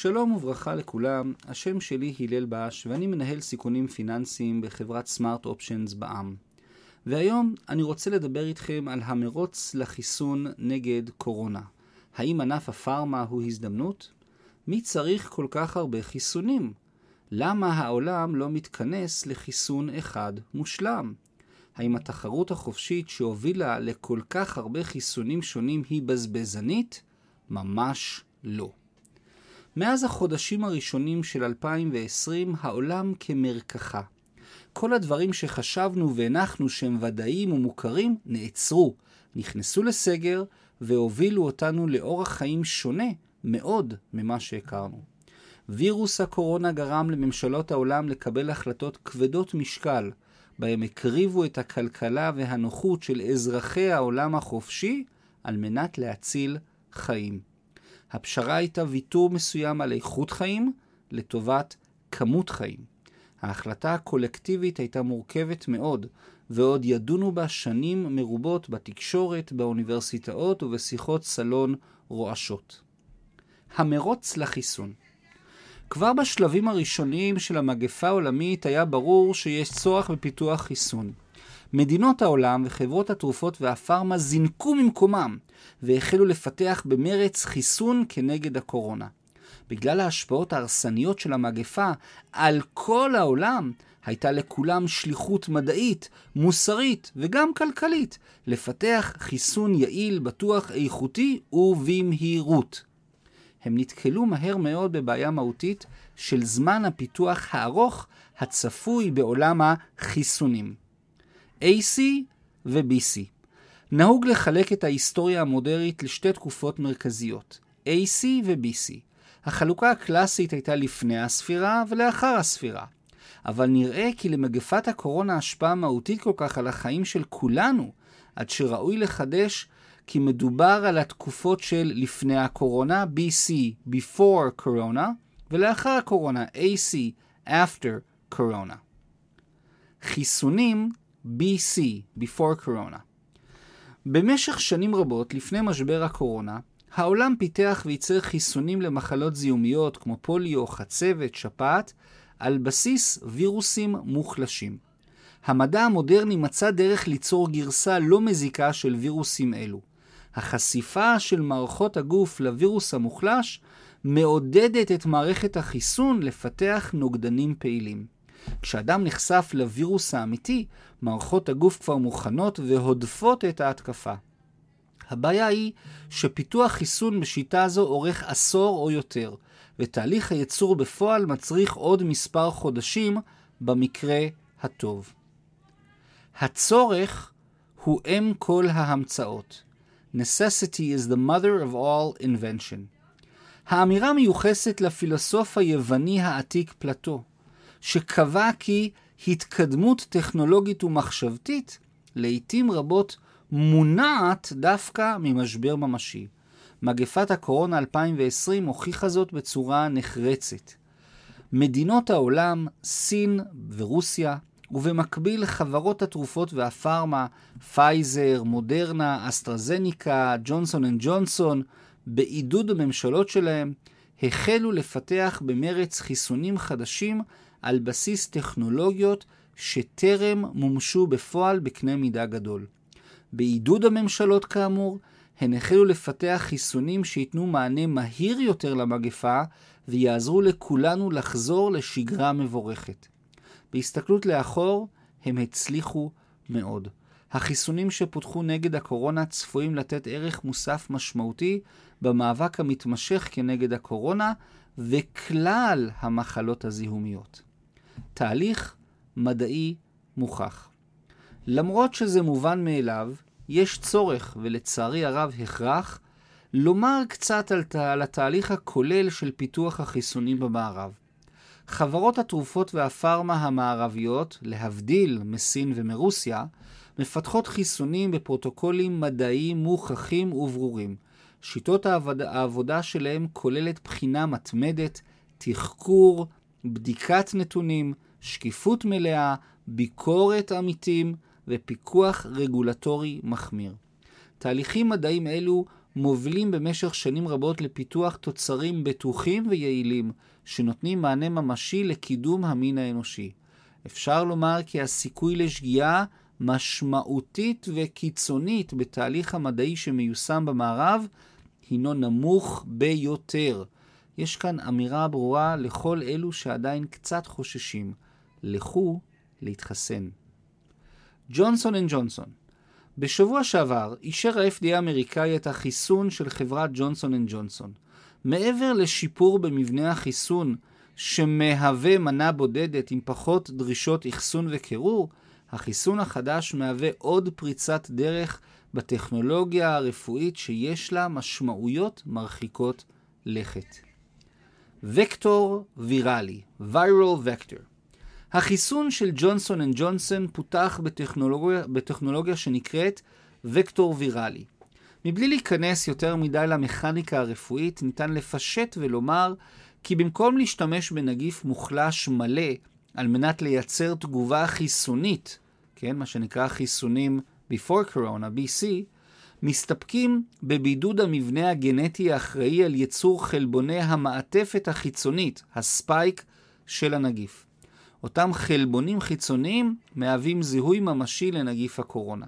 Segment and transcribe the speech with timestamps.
[0.00, 6.34] שלום וברכה לכולם, השם שלי הלל בש ואני מנהל סיכונים פיננסיים בחברת סמארט אופשנס בע"מ.
[7.06, 11.60] והיום אני רוצה לדבר איתכם על המרוץ לחיסון נגד קורונה.
[12.16, 14.12] האם ענף הפארמה הוא הזדמנות?
[14.66, 16.72] מי צריך כל כך הרבה חיסונים?
[17.30, 21.14] למה העולם לא מתכנס לחיסון אחד מושלם?
[21.76, 27.02] האם התחרות החופשית שהובילה לכל כך הרבה חיסונים שונים היא בזבזנית?
[27.50, 28.72] ממש לא.
[29.76, 34.00] מאז החודשים הראשונים של 2020 העולם כמרקחה.
[34.72, 38.94] כל הדברים שחשבנו והנחנו שהם ודאיים ומוכרים נעצרו,
[39.36, 40.44] נכנסו לסגר
[40.80, 43.04] והובילו אותנו לאורח חיים שונה
[43.44, 45.02] מאוד ממה שהכרנו.
[45.68, 50.10] וירוס הקורונה גרם לממשלות העולם לקבל החלטות כבדות משקל,
[50.58, 55.04] בהם הקריבו את הכלכלה והנוחות של אזרחי העולם החופשי
[55.44, 56.58] על מנת להציל
[56.92, 57.55] חיים.
[58.12, 60.72] הפשרה הייתה ויתור מסוים על איכות חיים
[61.10, 61.76] לטובת
[62.10, 62.84] כמות חיים.
[63.42, 66.06] ההחלטה הקולקטיבית הייתה מורכבת מאוד,
[66.50, 71.74] ועוד ידונו בה שנים מרובות בתקשורת, באוניברסיטאות ובשיחות סלון
[72.08, 72.80] רועשות.
[73.76, 74.92] המרוץ לחיסון
[75.90, 81.12] כבר בשלבים הראשונים של המגפה העולמית היה ברור שיש צורך בפיתוח חיסון.
[81.72, 85.38] מדינות העולם וחברות התרופות והפארמה זינקו ממקומם
[85.82, 89.06] והחלו לפתח במרץ חיסון כנגד הקורונה.
[89.70, 91.90] בגלל ההשפעות ההרסניות של המגפה
[92.32, 93.72] על כל העולם,
[94.04, 102.84] הייתה לכולם שליחות מדעית, מוסרית וגם כלכלית לפתח חיסון יעיל, בטוח, איכותי ובמהירות.
[103.64, 108.06] הם נתקלו מהר מאוד בבעיה מהותית של זמן הפיתוח הארוך
[108.38, 110.85] הצפוי בעולם החיסונים.
[111.60, 112.00] AC
[112.66, 113.20] ו-BC.
[113.92, 118.94] נהוג לחלק את ההיסטוריה המודרית לשתי תקופות מרכזיות, AC ו-BC.
[119.44, 122.84] החלוקה הקלאסית הייתה לפני הספירה ולאחר הספירה.
[123.46, 127.92] אבל נראה כי למגפת הקורונה השפעה מהותית כל כך על החיים של כולנו,
[128.36, 129.68] עד שראוי לחדש
[130.06, 133.52] כי מדובר על התקופות של לפני הקורונה, BC,
[133.90, 135.06] before corona,
[135.50, 136.96] ולאחר הקורונה, AC,
[137.48, 138.76] after corona.
[140.02, 140.90] חיסונים
[141.38, 141.80] BC,
[142.20, 142.98] before corona.
[144.06, 146.58] במשך שנים רבות לפני משבר הקורונה,
[146.94, 151.92] העולם פיתח וייצר חיסונים למחלות זיהומיות כמו פוליו, חצבת, שפעת,
[152.38, 154.78] על בסיס וירוסים מוחלשים.
[155.44, 159.80] המדע המודרני מצא דרך ליצור גרסה לא מזיקה של וירוסים אלו.
[160.34, 163.60] החשיפה של מערכות הגוף לווירוס המוחלש
[164.04, 168.15] מעודדת את מערכת החיסון לפתח נוגדנים פעילים.
[168.62, 170.66] כשאדם נחשף לווירוס האמיתי,
[171.02, 174.14] מערכות הגוף כבר מוכנות והודפות את ההתקפה.
[175.10, 175.72] הבעיה היא
[176.10, 179.34] שפיתוח חיסון בשיטה זו אורך עשור או יותר,
[179.78, 183.16] ותהליך הייצור בפועל מצריך עוד מספר חודשים
[183.60, 184.26] במקרה
[184.62, 185.12] הטוב.
[186.38, 187.32] הצורך
[187.84, 189.62] הוא אם כל ההמצאות.
[190.14, 192.96] Necessity is the mother of all invention.
[193.66, 197.22] האמירה מיוחסת לפילוסוף היווני העתיק פלטו,
[197.80, 198.90] שקבע כי
[199.28, 201.78] התקדמות טכנולוגית ומחשבתית
[202.16, 203.16] לעתים רבות
[203.52, 206.26] מונעת דווקא ממשבר ממשי.
[206.82, 210.72] מגפת הקורונה 2020 הוכיחה זאת בצורה נחרצת.
[211.52, 213.40] מדינות העולם, סין
[213.76, 214.36] ורוסיה,
[214.70, 217.26] ובמקביל חברות התרופות והפארמה,
[217.74, 221.62] פייזר, מודרנה, אסטרזניקה, ג'ונסון אנד ג'ונסון,
[222.06, 223.72] בעידוד הממשלות שלהם,
[224.22, 227.20] החלו לפתח במרץ חיסונים חדשים
[227.62, 229.24] על בסיס טכנולוגיות
[229.56, 232.66] שטרם מומשו בפועל בקנה מידה גדול.
[233.32, 234.98] בעידוד הממשלות כאמור,
[235.40, 239.42] הן החלו לפתח חיסונים שייתנו מענה מהיר יותר למגפה
[239.88, 243.06] ויעזרו לכולנו לחזור לשגרה מבורכת.
[243.72, 244.88] בהסתכלות לאחור,
[245.24, 246.10] הם הצליחו
[246.48, 246.88] מאוד.
[247.32, 251.60] החיסונים שפותחו נגד הקורונה צפויים לתת ערך מוסף משמעותי
[252.02, 254.32] במאבק המתמשך כנגד הקורונה
[254.78, 257.42] וכלל המחלות הזיהומיות.
[258.14, 258.76] תהליך
[259.16, 259.74] מדעי
[260.16, 260.68] מוכח.
[261.46, 263.14] למרות שזה מובן מאליו,
[263.48, 266.00] יש צורך, ולצערי הרב הכרח,
[266.52, 270.92] לומר קצת על, על התהליך הכולל של פיתוח החיסונים במערב.
[271.68, 276.44] חברות התרופות והפארמה המערביות, להבדיל מסין ומרוסיה,
[276.98, 280.96] מפתחות חיסונים בפרוטוקולים מדעיים מוכחים וברורים.
[281.42, 285.00] שיטות העבודה, העבודה שלהם כוללת בחינה מתמדת,
[285.38, 286.26] תחקור,
[286.64, 289.34] בדיקת נתונים, שקיפות מלאה,
[289.66, 291.14] ביקורת עמיתים
[291.48, 293.74] ופיקוח רגולטורי מחמיר.
[294.38, 295.64] תהליכים מדעיים אלו
[295.96, 300.12] מובילים במשך שנים רבות לפיתוח תוצרים בטוחים ויעילים,
[300.44, 303.32] שנותנים מענה ממשי לקידום המין האנושי.
[303.86, 306.04] אפשר לומר כי הסיכוי לשגיאה
[306.40, 311.06] משמעותית וקיצונית בתהליך המדעי שמיושם במערב
[311.70, 313.64] הינו נמוך ביותר.
[314.18, 317.92] יש כאן אמירה ברורה לכל אלו שעדיין קצת חוששים.
[318.42, 319.00] לכו
[319.42, 320.08] להתחסן.
[321.30, 322.45] ג'ונסון אנד ג'ונסון
[322.98, 327.72] בשבוע שעבר אישר ה-FDA האמריקאי את החיסון של חברת ג'ונסון אנד ג'ונסון.
[328.24, 330.56] מעבר לשיפור במבנה החיסון
[330.96, 335.08] שמהווה מנה בודדת עם פחות דרישות אחסון וקירור,
[335.50, 338.40] החיסון החדש מהווה עוד פריצת דרך
[338.74, 342.84] בטכנולוגיה הרפואית שיש לה משמעויות מרחיקות
[343.26, 343.76] לכת.
[344.82, 347.75] וקטור ויראלי, Viral Vector.
[348.32, 353.00] החיסון של ג'ונסון אנד ג'ונסון פותח בטכנולוגיה, בטכנולוגיה שנקראת
[353.44, 354.44] וקטור ויראלי.
[355.04, 359.34] מבלי להיכנס יותר מדי למכניקה הרפואית, ניתן לפשט ולומר
[359.82, 362.52] כי במקום להשתמש בנגיף מוחלש מלא
[362.94, 365.38] על מנת לייצר תגובה חיסונית,
[365.76, 367.20] כן, מה שנקרא חיסונים
[367.52, 368.66] before corona, BC,
[369.42, 376.24] מסתפקים בבידוד המבנה הגנטי האחראי על ייצור חלבוני המעטפת החיצונית, ה-spike,
[376.66, 377.46] של הנגיף.
[378.02, 382.26] אותם חלבונים חיצוניים מהווים זיהוי ממשי לנגיף הקורונה.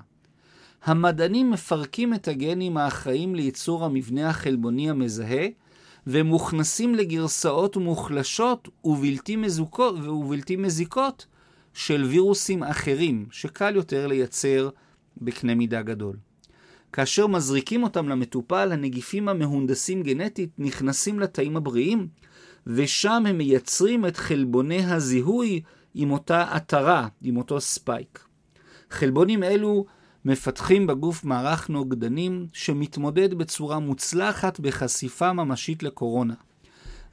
[0.84, 5.46] המדענים מפרקים את הגנים האחראים לייצור המבנה החלבוני המזהה,
[6.06, 11.26] ומוכנסים לגרסאות מוחלשות ובלתי, מזוקות, ובלתי מזיקות
[11.74, 14.68] של וירוסים אחרים, שקל יותר לייצר
[15.16, 16.16] בקנה מידה גדול.
[16.92, 22.08] כאשר מזריקים אותם למטופל, הנגיפים המהונדסים גנטית נכנסים לתאים הבריאים,
[22.68, 25.60] ושם הם מייצרים את חלבוני הזיהוי
[25.94, 28.24] עם אותה עטרה, עם אותו ספייק.
[28.90, 29.84] חלבונים אלו
[30.24, 36.34] מפתחים בגוף מערך נוגדנים שמתמודד בצורה מוצלחת בחשיפה ממשית לקורונה.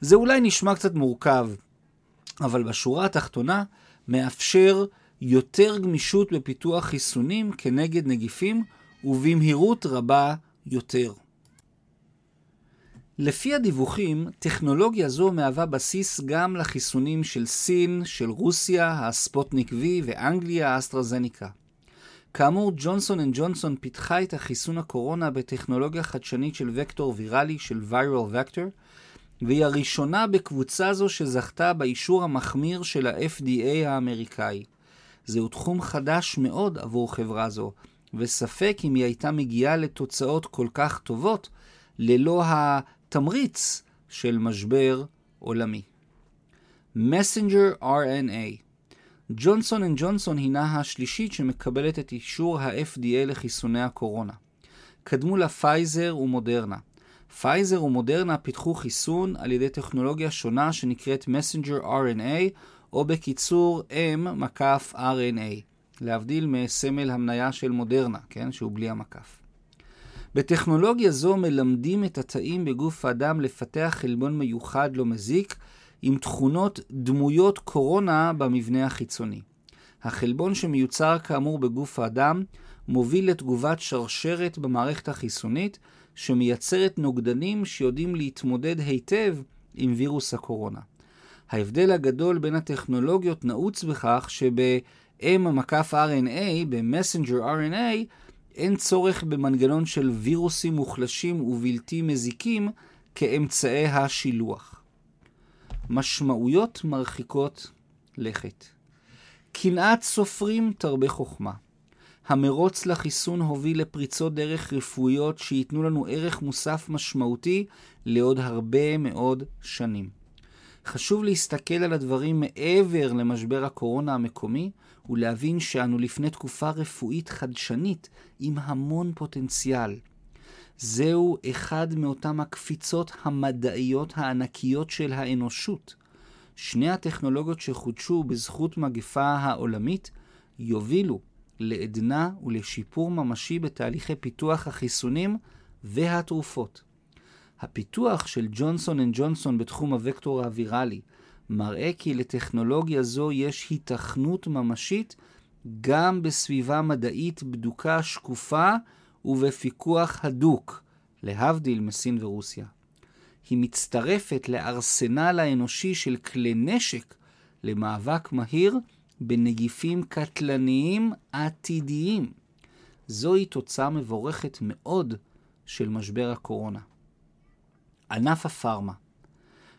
[0.00, 1.48] זה אולי נשמע קצת מורכב,
[2.40, 3.64] אבל בשורה התחתונה
[4.08, 4.84] מאפשר
[5.20, 8.64] יותר גמישות בפיתוח חיסונים כנגד נגיפים
[9.04, 10.34] ובמהירות רבה
[10.66, 11.12] יותר.
[13.18, 20.74] לפי הדיווחים, טכנולוגיה זו מהווה בסיס גם לחיסונים של סין, של רוסיה, הספוטניק V ואנגליה,
[20.74, 21.48] האסטרזניקה.
[22.34, 28.34] כאמור, ג'ונסון אנד ג'ונסון פיתחה את החיסון הקורונה בטכנולוגיה חדשנית של וקטור ויראלי של Viral
[28.34, 28.68] Vector,
[29.42, 34.64] והיא הראשונה בקבוצה זו שזכתה באישור המחמיר של ה-FDA האמריקאי.
[35.26, 37.72] זהו תחום חדש מאוד עבור חברה זו,
[38.14, 41.48] וספק אם היא הייתה מגיעה לתוצאות כל כך טובות
[41.98, 42.42] ללא
[43.08, 45.04] התמריץ של משבר
[45.38, 45.82] עולמי.
[46.96, 48.62] Messenger RNA
[49.30, 54.32] ג'ונסון אנד ג'ונסון הינה השלישית שמקבלת את אישור ה-FDA לחיסוני הקורונה.
[55.04, 56.76] קדמו לה פייזר ומודרנה.
[57.40, 62.58] פייזר ומודרנה פיתחו חיסון על ידי טכנולוגיה שונה שנקראת Messenger RNA,
[62.92, 63.82] או בקיצור
[64.22, 65.62] M-RNA,
[66.00, 69.45] להבדיל מסמל המניה של מודרנה, כן, שהוא בלי המקף.
[70.36, 75.56] בטכנולוגיה זו מלמדים את התאים בגוף האדם לפתח חלבון מיוחד לא מזיק,
[76.02, 79.40] עם תכונות דמויות קורונה במבנה החיצוני.
[80.02, 82.44] החלבון שמיוצר כאמור בגוף האדם
[82.88, 85.78] מוביל לתגובת שרשרת במערכת החיסונית,
[86.14, 89.36] שמייצרת נוגדנים שיודעים להתמודד היטב
[89.74, 90.80] עם וירוס הקורונה.
[91.50, 98.06] ההבדל הגדול בין הטכנולוגיות נעוץ בכך שב-M מקף RNA, ב-Messenger RNA,
[98.56, 102.68] אין צורך במנגנון של וירוסים מוחלשים ובלתי מזיקים
[103.14, 104.82] כאמצעי השילוח.
[105.90, 107.70] משמעויות מרחיקות
[108.18, 108.64] לכת.
[109.52, 111.52] קנאת סופרים תרבה חוכמה.
[112.28, 117.66] המרוץ לחיסון הוביל לפריצות דרך רפואיות שייתנו לנו ערך מוסף משמעותי
[118.06, 120.08] לעוד הרבה מאוד שנים.
[120.86, 124.70] חשוב להסתכל על הדברים מעבר למשבר הקורונה המקומי
[125.08, 128.10] ולהבין שאנו לפני תקופה רפואית חדשנית
[128.40, 129.98] עם המון פוטנציאל.
[130.78, 135.94] זהו אחד מאותם הקפיצות המדעיות הענקיות של האנושות.
[136.56, 140.10] שני הטכנולוגיות שחודשו בזכות מגפה העולמית
[140.58, 141.20] יובילו
[141.60, 145.38] לעדנה ולשיפור ממשי בתהליכי פיתוח החיסונים
[145.84, 146.82] והתרופות.
[147.60, 151.00] הפיתוח של ג'ונסון אנד ג'ונסון בתחום הוקטור האווירלי
[151.50, 155.16] מראה כי לטכנולוגיה זו יש היתכנות ממשית
[155.80, 158.72] גם בסביבה מדעית בדוקה שקופה
[159.24, 160.82] ובפיקוח הדוק,
[161.22, 162.66] להבדיל מסין ורוסיה.
[163.50, 167.14] היא מצטרפת לארסנל האנושי של כלי נשק
[167.62, 168.78] למאבק מהיר
[169.20, 172.32] בנגיפים קטלניים עתידיים.
[173.06, 175.14] זוהי תוצאה מבורכת מאוד
[175.66, 176.80] של משבר הקורונה.
[178.10, 178.92] ענף הפארמה.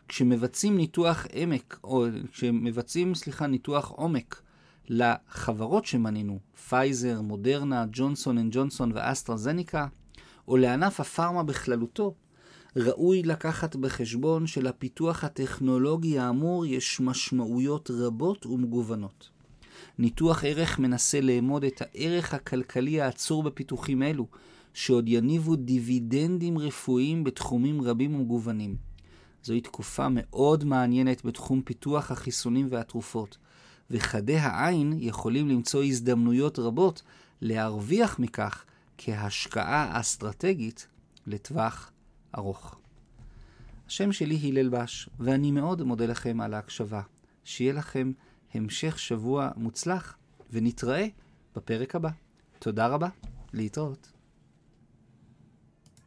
[0.08, 4.42] כשמבצעים ניתוח עמק, או כשמבצעים, סליחה, ניתוח עומק
[4.88, 6.38] לחברות שמנינו,
[6.68, 9.86] פייזר, מודרנה, ג'ונסון אנד ג'ונסון ואסטרזניקה,
[10.48, 12.14] או לענף הפארמה בכללותו,
[12.76, 19.28] ראוי לקחת בחשבון שלפיתוח הטכנולוגי האמור יש משמעויות רבות ומגוונות.
[19.98, 24.26] ניתוח ערך מנסה לאמוד את הערך הכלכלי העצור בפיתוחים אלו,
[24.74, 28.87] שעוד יניבו דיבידנדים רפואיים בתחומים רבים ומגוונים.
[29.48, 33.38] זוהי תקופה מאוד מעניינת בתחום פיתוח החיסונים והתרופות,
[33.90, 37.02] וחדי העין יכולים למצוא הזדמנויות רבות
[37.40, 38.64] להרוויח מכך
[38.98, 40.86] כהשקעה אסטרטגית
[41.26, 41.90] לטווח
[42.38, 42.78] ארוך.
[43.86, 47.02] השם שלי הלל בש, ואני מאוד מודה לכם על ההקשבה.
[47.44, 48.12] שיהיה לכם
[48.54, 50.16] המשך שבוע מוצלח,
[50.52, 51.06] ונתראה
[51.56, 52.10] בפרק הבא.
[52.58, 53.08] תודה רבה,
[53.52, 54.17] להתראות.